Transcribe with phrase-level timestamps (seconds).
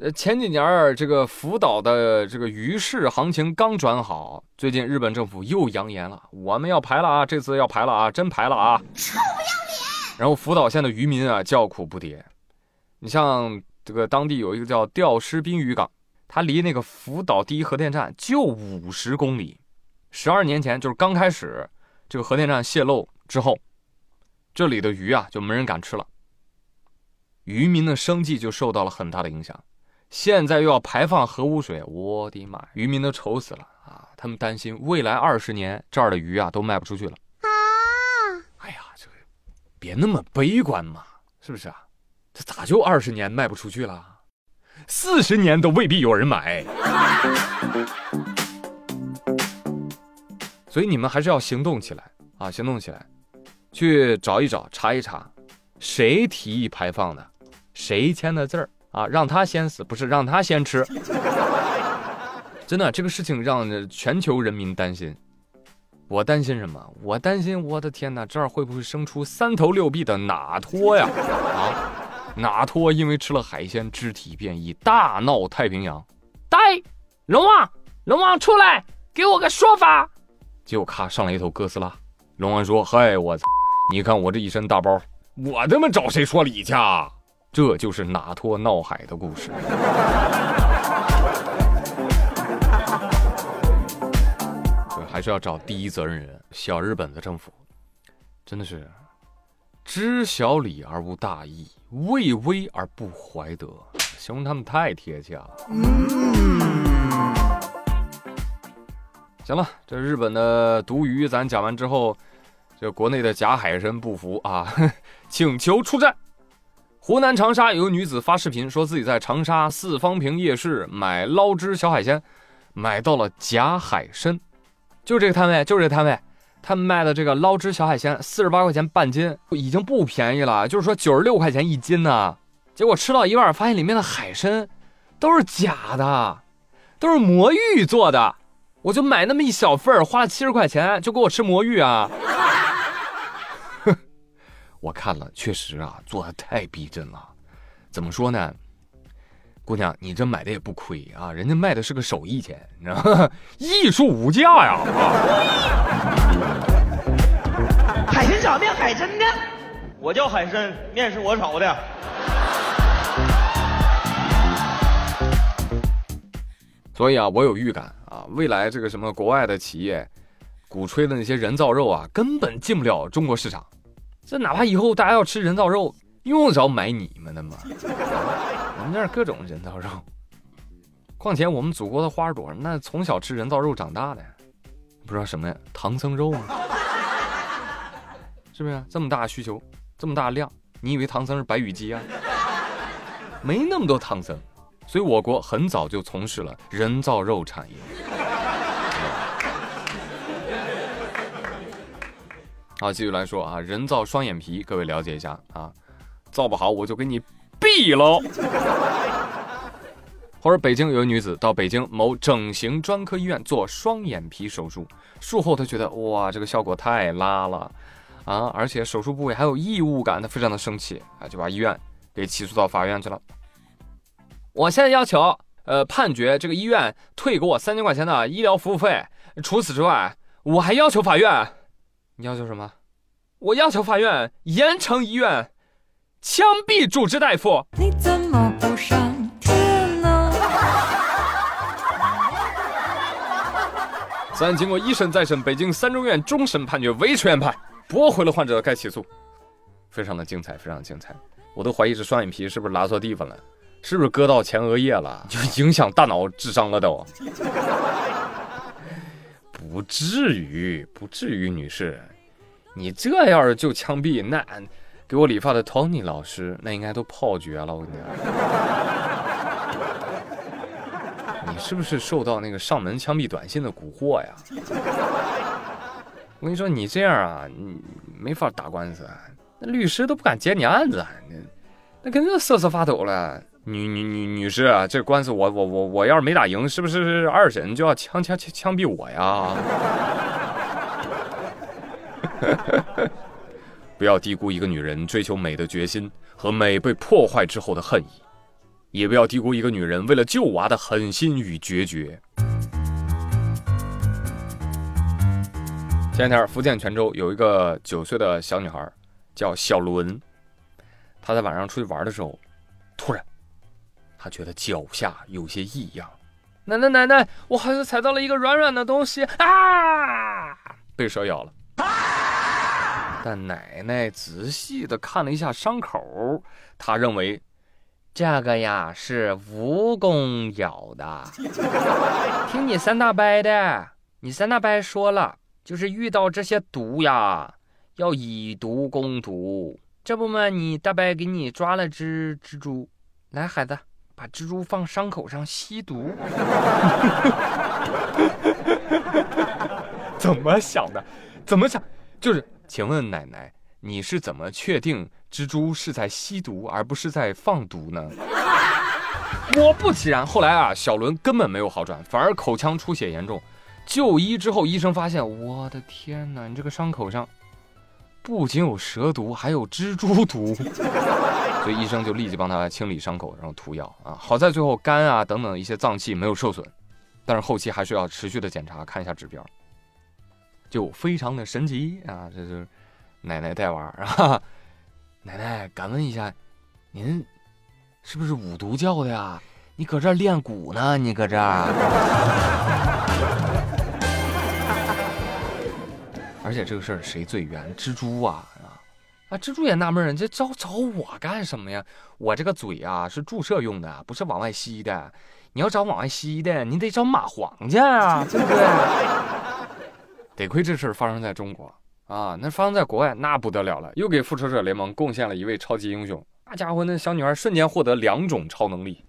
[0.00, 8.78] 呃，前几年儿这个福岛的这个鱼市行情刚转好，最近日本政府又扬言了，我们要排了啊，这次要排了啊，真排了啊！
[8.94, 10.16] 臭不要脸！
[10.16, 12.18] 然后福岛县的渔民啊叫苦不迭，
[13.00, 15.90] 你像这个当地有一个叫钓师滨渔港，
[16.26, 19.60] 它离那个福岛第一核电站就五十公里，
[20.10, 21.68] 十二年前就是刚开始
[22.08, 23.54] 这个核电站泄漏之后，
[24.54, 26.06] 这里的鱼啊就没人敢吃了，
[27.44, 29.62] 渔民的生计就受到了很大的影响。
[30.10, 32.60] 现在又要排放核污水，我的妈！
[32.74, 34.08] 渔民都愁死了啊！
[34.16, 37.48] 他们担心未来二十年这儿的鱼啊都卖不出去了啊！
[38.58, 39.12] 哎呀，这个
[39.78, 41.04] 别那么悲观嘛，
[41.40, 41.76] 是不是啊？
[42.34, 44.04] 这咋就二十年卖不出去了？
[44.88, 46.64] 四十年都未必有人买。
[50.68, 52.50] 所以你们还是要行动起来啊！
[52.50, 53.06] 行动起来，
[53.70, 55.30] 去找一找，查一查，
[55.78, 57.30] 谁提议排放的，
[57.74, 58.68] 谁签的字儿。
[58.90, 60.84] 啊，让他先死，不是让他先吃。
[62.66, 65.16] 真的，这个事情让全球人民担心。
[66.08, 66.84] 我担心什么？
[67.02, 71.08] 我担心，我的天哪，这儿会不会生出三头六臂的哪托呀？
[71.54, 71.92] 啊，
[72.34, 76.04] 哪托因为吃了海鲜，肢体变异，大闹太平洋。
[76.48, 76.58] 呆，
[77.26, 77.70] 龙王，
[78.04, 80.10] 龙王出来，给我个说法。
[80.64, 81.92] 结果咔上来一头哥斯拉。
[82.38, 83.44] 龙王说：“嗨，我操，
[83.92, 85.00] 你看我这一身大包，
[85.36, 86.72] 我他妈找谁说理去？”
[87.52, 89.50] 这就是哪托闹海的故事。
[95.10, 97.52] 还是要找第一责任人，小日本的政府，
[98.46, 98.88] 真的是
[99.84, 103.68] 知小理而无大义，畏威而不怀德，
[104.16, 105.50] 形容他们太贴切了。
[105.68, 106.08] 嗯
[109.44, 112.16] 行了，这日本的毒鱼咱讲完之后，
[112.80, 114.72] 这国内的假海参不服啊，
[115.28, 116.14] 请求出战。
[117.02, 122.22] 湖南长沙有个女子发视频，说自己在长沙四方坪夜市买捞汁小海鲜，
[122.74, 124.38] 买到了假海参。
[125.02, 126.18] 就这个摊位，就是这个摊位，
[126.60, 130.68] 他们卖的这个捞汁小海鲜四十八块钱半斤，已经不便宜了。
[130.68, 132.36] 就是说九十六块钱一斤呢。
[132.74, 134.68] 结果吃到一半，发现里面的海参
[135.18, 136.38] 都是假的，
[136.98, 138.36] 都是魔芋做的。
[138.82, 142.10] 我就买那么一小份花了七十块钱，就给我吃魔芋啊！
[144.80, 147.22] 我看了，确实啊，做的太逼真了。
[147.90, 148.54] 怎么说呢，
[149.62, 153.30] 姑娘，你这买的也不亏啊，人家卖的是个手艺钱，你知道吗？
[153.58, 154.78] 艺术无价呀！
[158.08, 159.24] 海参炒面，海参的？
[160.00, 161.76] 我叫海参，面是我炒的。
[166.94, 170.08] 所以啊，我有预感啊，未来这个什么国外的企业
[170.68, 173.62] 鼓吹的那些人造肉啊，根本进不了中国市场。
[174.30, 175.92] 这哪怕以后大家要吃人造肉，
[176.22, 177.56] 用得着买你们的吗？
[177.64, 179.88] 我们这儿各种人造肉，
[181.18, 184.24] 况且我们祖国的花朵，那从小吃人造肉长大的，
[185.04, 185.56] 不知道什么呀？
[185.72, 186.42] 唐僧肉吗？
[188.54, 189.60] 是不是这么大需求，
[189.98, 190.48] 这么大量？
[190.80, 192.00] 你以为唐僧是白羽鸡啊？
[193.42, 194.38] 没那么多唐僧，
[194.86, 197.74] 所以我国很早就从事了人造肉产业。
[202.80, 205.70] 好，继续来说啊，人造双眼皮，各位了解一下啊，
[206.32, 207.20] 造不好我就给你
[207.60, 208.18] 毙喽。
[210.40, 214.86] 或者北京有个女子到北京某整形专科医院做双眼皮手术，
[215.20, 217.70] 术后她觉得哇，这个效果太拉了
[218.24, 221.78] 啊，而且手术部位还有异物感，她非常的生气啊，就把医院
[222.14, 223.20] 给起诉到法院去了。
[224.54, 229.04] 我现在要求呃判决这个医院退给我三千块钱的医疗服务费，
[229.42, 231.46] 除此之外，我还要求法院。
[232.20, 232.70] 你要求什么？
[233.38, 235.50] 我要求法院严惩医院，
[236.20, 237.66] 枪毙主治大夫。
[237.78, 239.00] 你怎么不上
[239.40, 240.30] 天呢？
[244.34, 247.54] 此案经过一审再审，北京三中院终审判决维持原判，
[247.88, 249.02] 驳回了患者该起诉。
[249.88, 251.16] 非常的精彩，非常的精彩。
[251.54, 253.34] 我都怀疑这双眼皮是不是拉错地方了，
[253.80, 257.02] 是不是割到前额叶了，就影响大脑智商了都。
[259.52, 262.02] 不至于，不至于，女士，
[262.74, 264.44] 你这要是就枪毙，那
[265.08, 267.74] 给我理发的 Tony 老师，那应该都泡绝了。
[267.74, 267.94] 我跟你
[271.44, 274.28] 讲，你是不是受到那个上门枪毙短信的蛊惑呀？
[276.38, 277.76] 我跟你说，你这样啊，你
[278.18, 279.06] 没法打官司，
[279.58, 281.36] 那律师都不敢接你案子，那
[282.04, 283.42] 那肯定瑟瑟发抖了。
[283.64, 289.54] 女女女女士，这官司我我我我要是没打赢，是不是二审就要枪枪枪枪毙我呀？
[293.98, 298.22] 不要低估一个女人追求美的决心和美被破坏之后的恨意。
[298.90, 302.20] 也不要低估一个女人为了救娃的狠心与决绝。
[306.12, 308.90] 前两天，福建泉州有一个九岁的小女孩，
[309.34, 310.20] 叫小伦。
[311.22, 312.36] 她在晚上出去玩的时候，
[312.96, 313.24] 突然，
[314.18, 316.10] 她觉得脚下有些异样。
[316.64, 320.58] 奶奶，奶奶，我好像踩到了一个软软的东西啊！
[320.96, 321.52] 被蛇咬了。
[323.24, 326.42] 但奶奶仔细的看了一下伤口，
[326.78, 327.40] 她认为。
[328.12, 331.24] 这个呀是蜈蚣咬的，
[332.50, 333.88] 听你三大伯的，
[334.18, 337.54] 你三大伯说了，就是遇到这些毒呀，
[337.96, 339.78] 要以毒攻毒。
[340.02, 342.88] 这不嘛，你大伯给你抓了只蜘蛛，
[343.30, 343.78] 来孩子，
[344.16, 346.12] 把蜘蛛放伤口上吸毒。
[350.18, 351.02] 怎么想的？
[351.46, 351.80] 怎么想？
[352.20, 355.10] 就是，请问奶奶，你是怎么确定？
[355.28, 358.08] 蜘蛛是在吸毒，而不是在放毒呢？
[359.52, 363.42] 果不其然，后来啊，小伦根本没有好转，反而口腔出血严重。
[363.84, 367.28] 就医之后，医生发现，我的天哪，你这个伤口上
[368.22, 370.54] 不仅有蛇毒，还有蜘蛛毒。
[370.54, 374.16] 所以医生就立即帮他清理伤口，然后涂药啊。
[374.16, 376.64] 好在最后肝啊等等一些脏器没有受损，
[377.24, 379.44] 但是后期还是要持续的检查，看一下指标。
[380.70, 382.30] 就非常的神奇啊！
[382.34, 382.66] 这是
[383.20, 384.40] 奶奶带娃 啊。
[385.22, 386.32] 奶奶，敢问一下，
[386.92, 387.22] 您
[388.02, 389.42] 是不是五毒教的呀？
[389.76, 390.96] 你搁这练蛊呢？
[390.96, 391.66] 你搁这儿？
[396.42, 397.74] 而且这个事儿谁最冤？
[397.76, 398.80] 蜘蛛啊啊！
[399.30, 401.84] 啊，蜘蛛也纳闷，这找找我干什么呀？
[402.18, 405.12] 我这个嘴啊是注射用的，不是往外吸的。
[405.52, 408.56] 你要找往外吸的，你得找蚂蟥去啊， 对不对？
[410.40, 411.70] 得亏这事儿发生在中国。
[412.06, 416.24] 啊，那发生在国外那不得了了，又给复仇者联盟贡献了一位超级英雄。
[416.46, 419.04] 那家伙，那小女孩瞬间获得两种超能力。